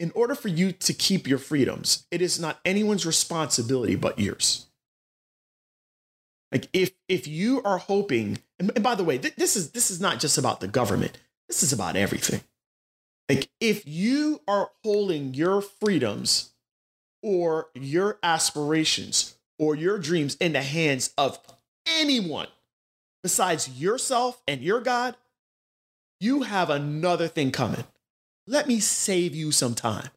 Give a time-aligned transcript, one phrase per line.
[0.00, 4.66] in order for you to keep your freedoms, it is not anyone's responsibility but yours.
[6.50, 10.00] Like if if you are hoping, and, by the way, th- this is this is
[10.00, 11.18] not just about the government.
[11.48, 12.40] This is about everything.
[13.28, 16.50] Like if you are holding your freedoms
[17.22, 21.38] or your aspirations or your dreams in the hands of
[21.86, 22.48] anyone
[23.22, 25.14] besides yourself and your God,
[26.18, 27.84] you have another thing coming.
[28.46, 30.08] Let me save you some time.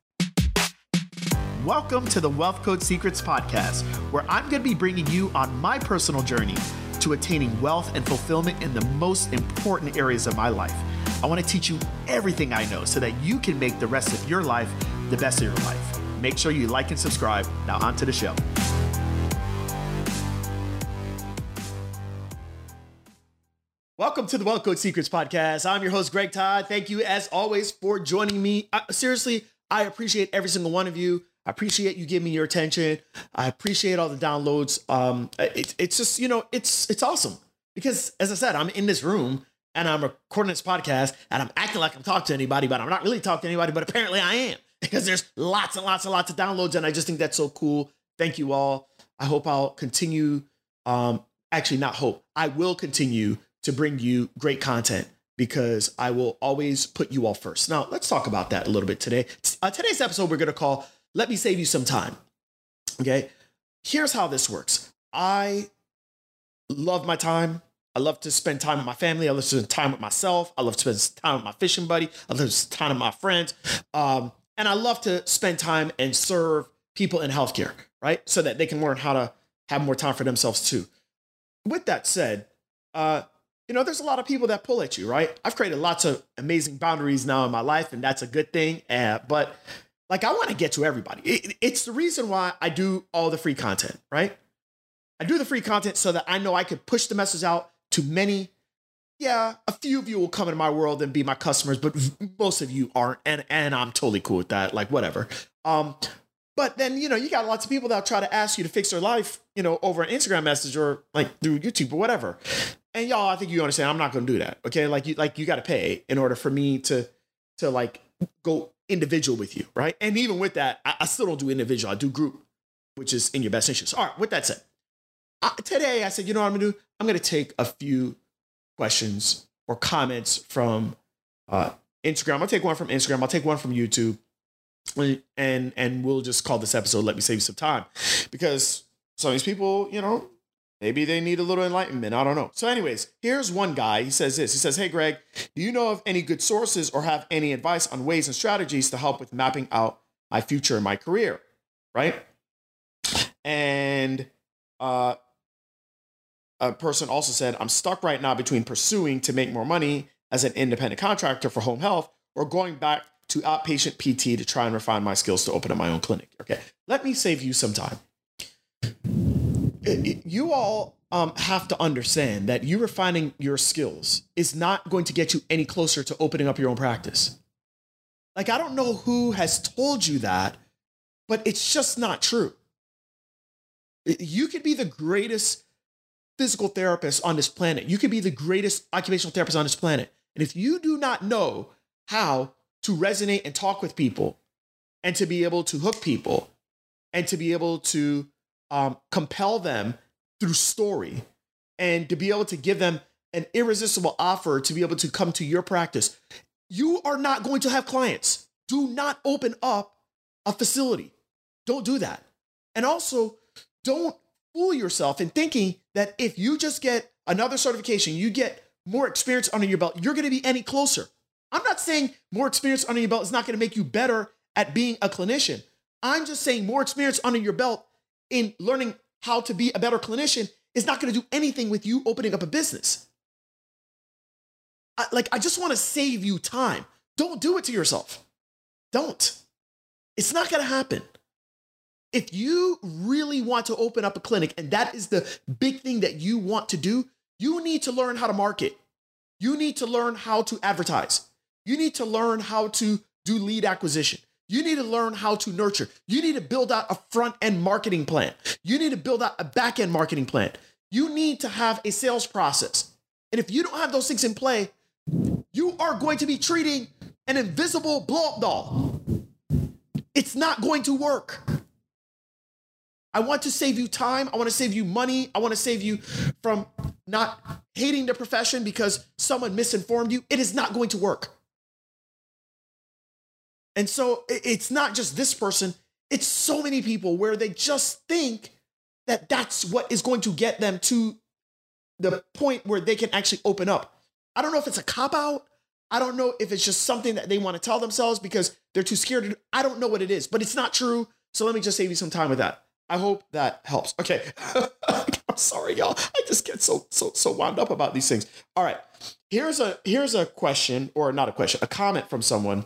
[1.66, 5.56] Welcome to the Wealth Code Secrets podcast, where I'm going to be bringing you on
[5.60, 6.56] my personal journey
[7.02, 10.74] to attaining wealth and fulfillment in the most important areas of my life.
[11.22, 11.78] I want to teach you
[12.08, 14.72] everything I know so that you can make the rest of your life
[15.10, 16.00] the best of your life.
[16.22, 17.46] Make sure you like and subscribe.
[17.68, 18.34] Now, on to the show.
[24.14, 25.68] Welcome to the Wealth Code Secrets podcast.
[25.68, 26.68] I'm your host, Greg Todd.
[26.68, 28.70] Thank you, as always, for joining me.
[28.72, 31.24] I, seriously, I appreciate every single one of you.
[31.48, 33.00] I appreciate you giving me your attention.
[33.34, 34.88] I appreciate all the downloads.
[34.88, 37.40] Um, it, it's just you know, it's it's awesome
[37.74, 41.50] because, as I said, I'm in this room and I'm recording this podcast and I'm
[41.58, 43.72] acting like I'm talking to anybody, but I'm not really talking to anybody.
[43.72, 46.92] But apparently, I am because there's lots and lots and lots of downloads, and I
[46.92, 47.90] just think that's so cool.
[48.20, 48.90] Thank you all.
[49.18, 50.44] I hope I'll continue.
[50.86, 52.24] Um, actually, not hope.
[52.36, 57.34] I will continue to bring you great content because I will always put you all
[57.34, 57.70] first.
[57.70, 59.26] Now, let's talk about that a little bit today.
[59.62, 62.16] Uh, today's episode, we're going to call Let Me Save You Some Time.
[63.02, 63.30] Okay.
[63.84, 65.70] Here's how this works I
[66.70, 67.62] love my time.
[67.96, 69.30] I love to spend time with my family.
[69.30, 70.52] I love to spend time with myself.
[70.58, 72.10] I love to spend time with my fishing buddy.
[72.30, 73.54] I love to spend time with my friends.
[73.94, 78.28] Um, and I love to spend time and serve people in healthcare, right?
[78.28, 79.34] So that they can learn how to
[79.70, 80.88] have more time for themselves too.
[81.66, 82.48] With that said,
[82.94, 83.24] uh,
[83.74, 85.36] you know, there's a lot of people that pull at you, right?
[85.44, 88.84] I've created lots of amazing boundaries now in my life, and that's a good thing.
[88.88, 89.56] Uh, but
[90.12, 91.24] like, I want to get to everybody.
[91.24, 94.38] It, it's the reason why I do all the free content, right?
[95.20, 97.72] I do the free content so that I know I could push the message out
[97.94, 98.52] to many.
[99.18, 101.96] Yeah, a few of you will come into my world and be my customers, but
[102.38, 104.76] most of you aren't, and and I'm totally cool with that.
[104.76, 105.28] Like, whatever.
[105.66, 105.96] Um,
[106.56, 108.70] but then, you know, you got lots of people that try to ask you to
[108.70, 112.38] fix their life, you know, over an Instagram message or like through YouTube or whatever.
[112.94, 113.90] And y'all, I think you understand.
[113.90, 114.60] I'm not going to do that.
[114.66, 117.08] Okay, like you, like you got to pay in order for me to,
[117.58, 118.02] to like
[118.44, 119.96] go individual with you, right?
[120.00, 121.92] And even with that, I, I still don't do individual.
[121.92, 122.44] I do group,
[122.96, 123.96] which is in your best interest.
[123.96, 124.20] All right.
[124.20, 124.62] With that said,
[125.42, 126.84] I, today I said, you know what I'm going to do?
[127.00, 128.16] I'm going to take a few
[128.78, 130.96] questions or comments from
[131.50, 131.72] uh,
[132.04, 132.42] Instagram.
[132.42, 133.22] I'll take one from Instagram.
[133.22, 134.18] I'll take one from YouTube,
[135.38, 137.86] and and we'll just call this episode "Let Me Save You Some Time,"
[138.32, 138.84] because
[139.18, 140.28] some of these people, you know,
[140.84, 142.14] Maybe they need a little enlightenment.
[142.14, 142.52] I don't know.
[142.54, 144.04] So, anyways, here's one guy.
[144.04, 145.16] He says this He says, Hey, Greg,
[145.56, 148.90] do you know of any good sources or have any advice on ways and strategies
[148.90, 151.40] to help with mapping out my future and my career?
[151.96, 152.22] Right.
[153.46, 154.30] And
[154.82, 155.16] uh,
[156.60, 160.44] a person also said, I'm stuck right now between pursuing to make more money as
[160.44, 164.74] an independent contractor for home health or going back to outpatient PT to try and
[164.74, 166.32] refine my skills to open up my own clinic.
[166.42, 166.60] Okay.
[166.88, 168.00] Let me save you some time
[169.86, 175.14] you all um, have to understand that you refining your skills is not going to
[175.14, 177.40] get you any closer to opening up your own practice.
[178.36, 180.58] Like, I don't know who has told you that,
[181.28, 182.54] but it's just not true.
[184.06, 185.64] You could be the greatest
[186.38, 187.86] physical therapist on this planet.
[187.86, 190.12] You could be the greatest occupational therapist on this planet.
[190.36, 191.70] And if you do not know
[192.08, 192.54] how
[192.84, 194.40] to resonate and talk with people
[195.04, 196.50] and to be able to hook people
[197.14, 198.28] and to be able to
[198.74, 199.94] um, compel them
[200.40, 201.24] through story
[201.78, 203.00] and to be able to give them
[203.34, 206.20] an irresistible offer to be able to come to your practice,
[206.70, 208.48] you are not going to have clients.
[208.68, 209.94] Do not open up
[210.46, 211.12] a facility.
[211.68, 212.24] Don't do that.
[212.76, 213.38] And also,
[213.84, 214.16] don't
[214.54, 219.50] fool yourself in thinking that if you just get another certification, you get more experience
[219.54, 221.06] under your belt, you're going to be any closer.
[221.52, 224.32] I'm not saying more experience under your belt is not going to make you better
[224.56, 225.62] at being a clinician.
[226.02, 227.86] I'm just saying more experience under your belt
[228.34, 231.86] in learning how to be a better clinician is not going to do anything with
[231.86, 233.08] you opening up a business.
[234.98, 236.86] I, like, I just want to save you time.
[237.16, 238.26] Don't do it to yourself.
[238.92, 239.38] Don't.
[240.18, 241.04] It's not going to happen.
[242.12, 245.28] If you really want to open up a clinic and that is the
[245.60, 247.06] big thing that you want to do,
[247.40, 248.78] you need to learn how to market.
[249.40, 251.28] You need to learn how to advertise.
[251.66, 254.20] You need to learn how to do lead acquisition.
[254.50, 255.90] You need to learn how to nurture.
[256.08, 258.34] You need to build out a front end marketing plan.
[258.64, 260.52] You need to build out a back end marketing plan.
[260.92, 262.92] You need to have a sales process.
[263.32, 264.70] And if you don't have those things in play,
[265.54, 266.88] you are going to be treating
[267.28, 269.02] an invisible blow up doll.
[270.14, 271.42] It's not going to work.
[273.14, 274.30] I want to save you time.
[274.34, 275.30] I want to save you money.
[275.34, 275.98] I want to save you
[276.42, 276.66] from
[277.08, 280.24] not hating the profession because someone misinformed you.
[280.30, 281.30] It is not going to work.
[283.76, 285.74] And so it's not just this person,
[286.10, 288.52] it's so many people where they just think
[289.08, 291.16] that that's what is going to get them to
[292.00, 293.96] the point where they can actually open up.
[294.36, 295.46] I don't know if it's a cop out.
[295.92, 298.84] I don't know if it's just something that they want to tell themselves because they're
[298.84, 299.24] too scared.
[299.26, 301.08] To, I don't know what it is, but it's not true.
[301.34, 302.64] So let me just save you some time with that.
[302.90, 303.94] I hope that helps.
[304.00, 304.24] Okay.
[304.88, 305.96] I'm sorry, y'all.
[305.98, 308.28] I just get so so so wound up about these things.
[308.56, 308.78] All right.
[309.30, 312.66] Here's a here's a question, or not a question, a comment from someone.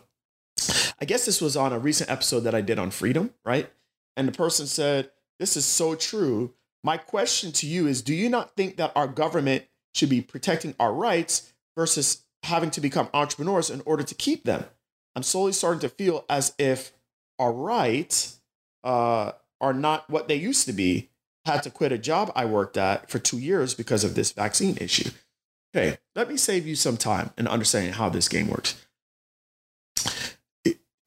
[0.99, 3.69] I guess this was on a recent episode that I did on freedom, right?
[4.15, 6.53] And the person said, This is so true.
[6.83, 10.75] My question to you is Do you not think that our government should be protecting
[10.79, 14.65] our rights versus having to become entrepreneurs in order to keep them?
[15.15, 16.93] I'm slowly starting to feel as if
[17.39, 18.39] our rights
[18.83, 21.09] uh, are not what they used to be.
[21.45, 24.77] Had to quit a job I worked at for two years because of this vaccine
[24.81, 25.09] issue.
[25.75, 28.86] Okay, let me save you some time in understanding how this game works.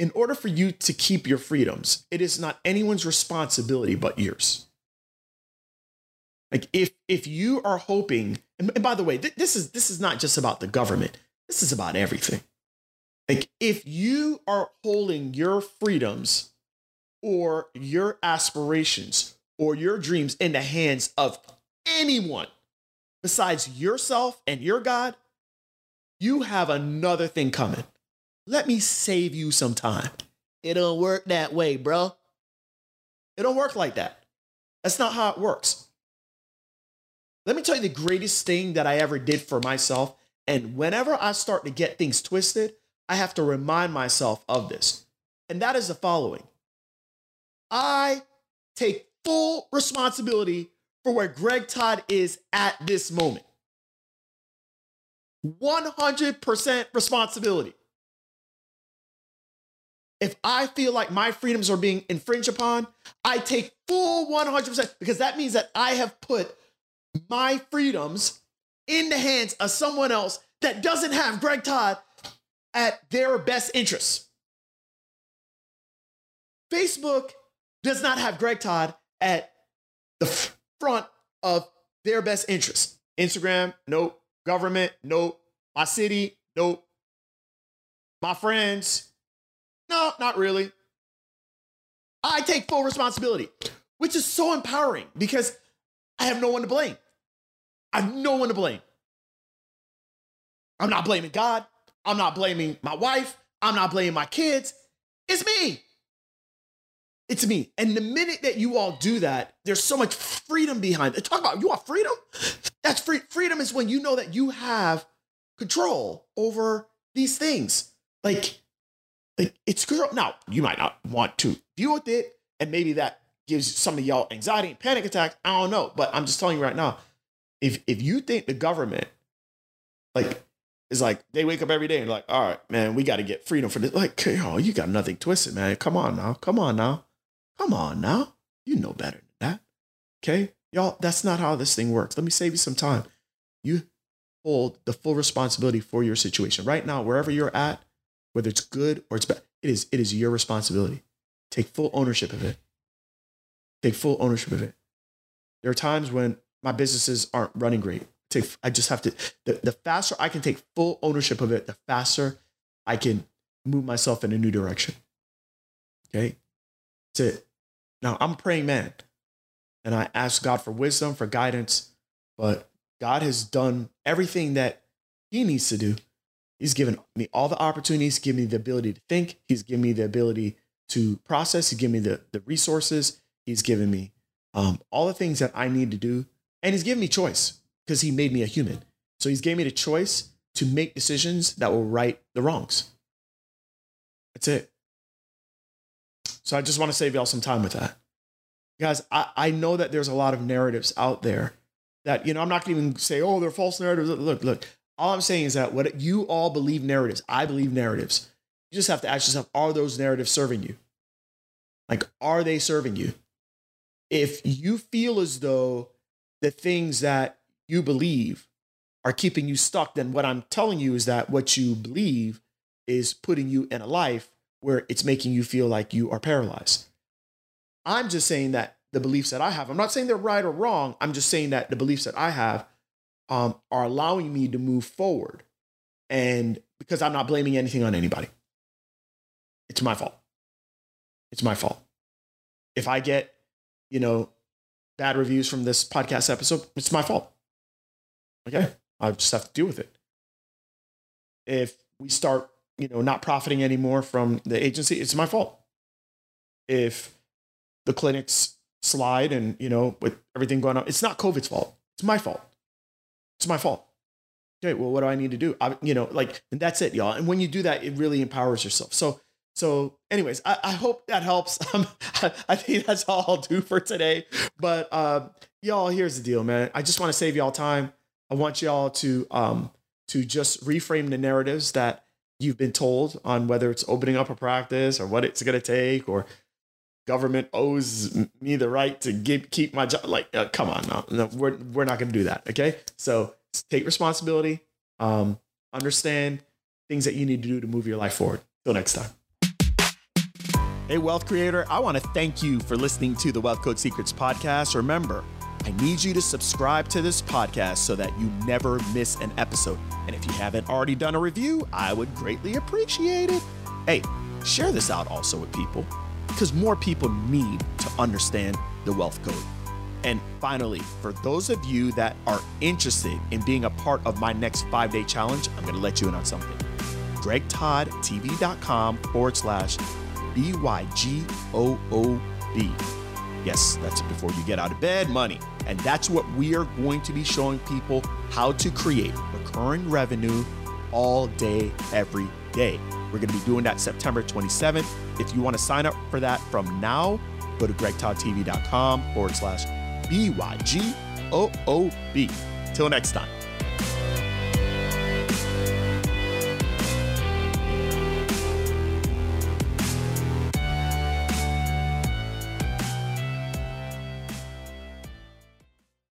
[0.00, 4.64] In order for you to keep your freedoms, it is not anyone's responsibility but yours.
[6.50, 10.00] Like if if you are hoping, and, by the way, th- this is this is
[10.00, 11.18] not just about the government.
[11.48, 12.40] This is about everything.
[13.28, 16.50] Like if you are holding your freedoms
[17.22, 21.38] or your aspirations or your dreams in the hands of
[21.86, 22.46] anyone
[23.22, 25.14] besides yourself and your God,
[26.18, 27.84] you have another thing coming.
[28.50, 30.10] Let me save you some time.
[30.64, 32.16] It don't work that way, bro.
[33.36, 34.24] It don't work like that.
[34.82, 35.86] That's not how it works.
[37.46, 40.16] Let me tell you the greatest thing that I ever did for myself.
[40.48, 42.74] And whenever I start to get things twisted,
[43.08, 45.06] I have to remind myself of this.
[45.48, 46.42] And that is the following
[47.70, 48.22] I
[48.74, 50.70] take full responsibility
[51.04, 53.44] for where Greg Todd is at this moment.
[55.46, 57.74] 100% responsibility.
[60.20, 62.86] If I feel like my freedoms are being infringed upon,
[63.24, 66.54] I take full 100% because that means that I have put
[67.28, 68.40] my freedoms
[68.86, 71.98] in the hands of someone else that doesn't have Greg Todd
[72.74, 74.28] at their best interests.
[76.72, 77.30] Facebook
[77.82, 79.52] does not have Greg Todd at
[80.20, 80.26] the
[80.80, 81.06] front
[81.42, 81.68] of
[82.04, 82.98] their best interests.
[83.18, 84.20] Instagram, nope.
[84.46, 85.40] Government, nope.
[85.74, 86.86] My city, nope.
[88.22, 89.09] My friends,
[89.90, 90.72] no, not really.
[92.22, 93.48] I take full responsibility,
[93.98, 95.56] which is so empowering because
[96.18, 96.96] I have no one to blame.
[97.92, 98.80] I have no one to blame.
[100.78, 101.64] I'm not blaming God.
[102.04, 103.36] I'm not blaming my wife.
[103.60, 104.72] I'm not blaming my kids.
[105.28, 105.82] It's me.
[107.28, 107.72] It's me.
[107.78, 111.24] And the minute that you all do that, there's so much freedom behind it.
[111.24, 112.12] Talk about you want freedom?
[112.82, 113.20] That's free.
[113.28, 115.04] Freedom is when you know that you have
[115.58, 117.92] control over these things.
[118.24, 118.59] Like,
[119.38, 120.10] like it's control.
[120.12, 124.04] Now, you might not want to deal with it, and maybe that gives some of
[124.04, 125.36] y'all anxiety and panic attacks.
[125.44, 126.98] I don't know, but I'm just telling you right now.
[127.60, 129.06] If if you think the government,
[130.14, 130.42] like,
[130.90, 133.22] is like they wake up every day and like, all right, man, we got to
[133.22, 133.92] get freedom for this.
[133.92, 135.76] Like, oh, you got nothing twisted, man.
[135.76, 137.04] Come on now, come on now.
[137.58, 138.34] Come on now.
[138.64, 139.60] You know better than that.
[140.22, 140.52] Okay?
[140.72, 142.16] Y'all, that's not how this thing works.
[142.16, 143.04] Let me save you some time.
[143.62, 143.82] You
[144.44, 146.64] hold the full responsibility for your situation.
[146.64, 147.82] Right now, wherever you're at,
[148.32, 151.02] whether it's good or it's bad, it is, it is your responsibility.
[151.50, 152.56] Take full ownership of it.
[153.82, 154.74] Take full ownership of it.
[155.62, 158.06] There are times when my businesses aren't running great.
[158.30, 161.66] Take, I just have to, the, the faster I can take full ownership of it,
[161.66, 162.38] the faster
[162.86, 163.24] I can
[163.64, 164.94] move myself in a new direction.
[166.08, 166.36] Okay?
[167.14, 167.46] That's it.
[168.02, 168.92] Now, I'm a praying man
[169.84, 171.90] and I ask God for wisdom, for guidance,
[172.38, 172.70] but
[173.00, 174.82] God has done everything that
[175.30, 175.96] He needs to do.
[176.60, 179.92] He's given me all the opportunities, given me the ability to think, He's given me
[179.92, 180.56] the ability
[180.90, 184.12] to process, He's given me the, the resources, He's given me
[184.52, 186.26] um, all the things that I need to do,
[186.62, 188.84] and He's given me choice because He made me a human.
[189.18, 192.90] So He's gave me the choice to make decisions that will right the wrongs.
[194.34, 194.70] That's it.
[196.42, 197.96] So I just want to save y'all some time with that.
[198.78, 201.54] Guys, I, I know that there's a lot of narratives out there
[202.04, 204.10] that, you know, I'm not going to even say, oh, they're false narratives.
[204.10, 204.66] Look, look,
[205.00, 208.28] all I'm saying is that what you all believe narratives, I believe narratives.
[208.70, 210.76] You just have to ask yourself, are those narratives serving you?
[211.88, 213.14] Like, are they serving you?
[214.10, 215.88] If you feel as though
[216.42, 218.46] the things that you believe
[219.04, 222.42] are keeping you stuck, then what I'm telling you is that what you believe
[222.86, 224.30] is putting you in a life
[224.60, 226.86] where it's making you feel like you are paralyzed.
[227.86, 230.50] I'm just saying that the beliefs that I have, I'm not saying they're right or
[230.50, 230.96] wrong.
[231.00, 232.66] I'm just saying that the beliefs that I have
[233.30, 235.44] um, are allowing me to move forward.
[236.10, 238.28] And because I'm not blaming anything on anybody,
[239.68, 240.14] it's my fault.
[241.30, 241.80] It's my fault.
[242.74, 243.32] If I get,
[243.88, 244.30] you know,
[244.98, 247.30] bad reviews from this podcast episode, it's my fault.
[248.48, 248.72] Okay.
[248.98, 249.94] I just have to deal with it.
[251.46, 255.58] If we start, you know, not profiting anymore from the agency, it's my fault.
[256.68, 257.14] If
[257.86, 261.76] the clinics slide and, you know, with everything going on, it's not COVID's fault.
[261.96, 262.42] It's my fault.
[263.40, 263.86] It's my fault.
[264.62, 265.56] Okay, well, what do I need to do?
[265.62, 267.12] I, you know, like, and that's it, y'all.
[267.12, 268.92] And when you do that, it really empowers yourself.
[268.92, 269.18] So,
[269.54, 271.58] so, anyways, I, I hope that helps.
[271.74, 271.86] Um,
[272.22, 274.26] I, I, think that's all I'll do for today.
[274.58, 275.28] But uh,
[275.62, 276.70] y'all, here's the deal, man.
[276.74, 277.92] I just want to save y'all time.
[278.28, 279.70] I want y'all to um,
[280.08, 282.04] to just reframe the narratives that
[282.40, 285.60] you've been told on whether it's opening up a practice or what it's going to
[285.60, 286.26] take or
[287.10, 290.04] government owes me the right to give, keep my job.
[290.04, 292.48] Like, uh, come on, no, no, we're we're not going to do that.
[292.48, 293.34] Okay, so
[293.68, 294.60] take responsibility.
[295.00, 295.40] Um,
[295.72, 296.40] understand
[296.88, 298.42] things that you need to do to move your life forward.
[298.64, 299.10] Till next time.
[300.86, 304.12] Hey, wealth creator, I want to thank you for listening to the Wealth Code Secrets
[304.12, 304.76] podcast.
[304.76, 305.24] Remember,
[305.64, 309.78] I need you to subscribe to this podcast so that you never miss an episode.
[310.06, 313.42] And if you haven't already done a review, I would greatly appreciate it.
[313.86, 314.02] Hey,
[314.44, 315.84] share this out also with people
[316.30, 319.34] because more people need to understand the wealth code.
[320.04, 324.32] And finally, for those of you that are interested in being a part of my
[324.32, 326.56] next five day challenge, I'm going to let you in on something.
[327.16, 329.76] GregToddTV.com forward slash
[330.34, 331.20] BYGOOB.
[333.44, 335.38] Yes, that's before you get out of bed money.
[335.66, 340.44] And that's what we are going to be showing people how to create recurring revenue
[340.92, 342.80] all day, every day.
[343.12, 344.86] We're going to be doing that September 27th.
[345.20, 347.18] If you want to sign up for that from now,
[347.58, 349.64] go to gregtoddtv.com forward slash
[350.08, 350.94] BYGOOB.
[352.74, 353.39] Till next time.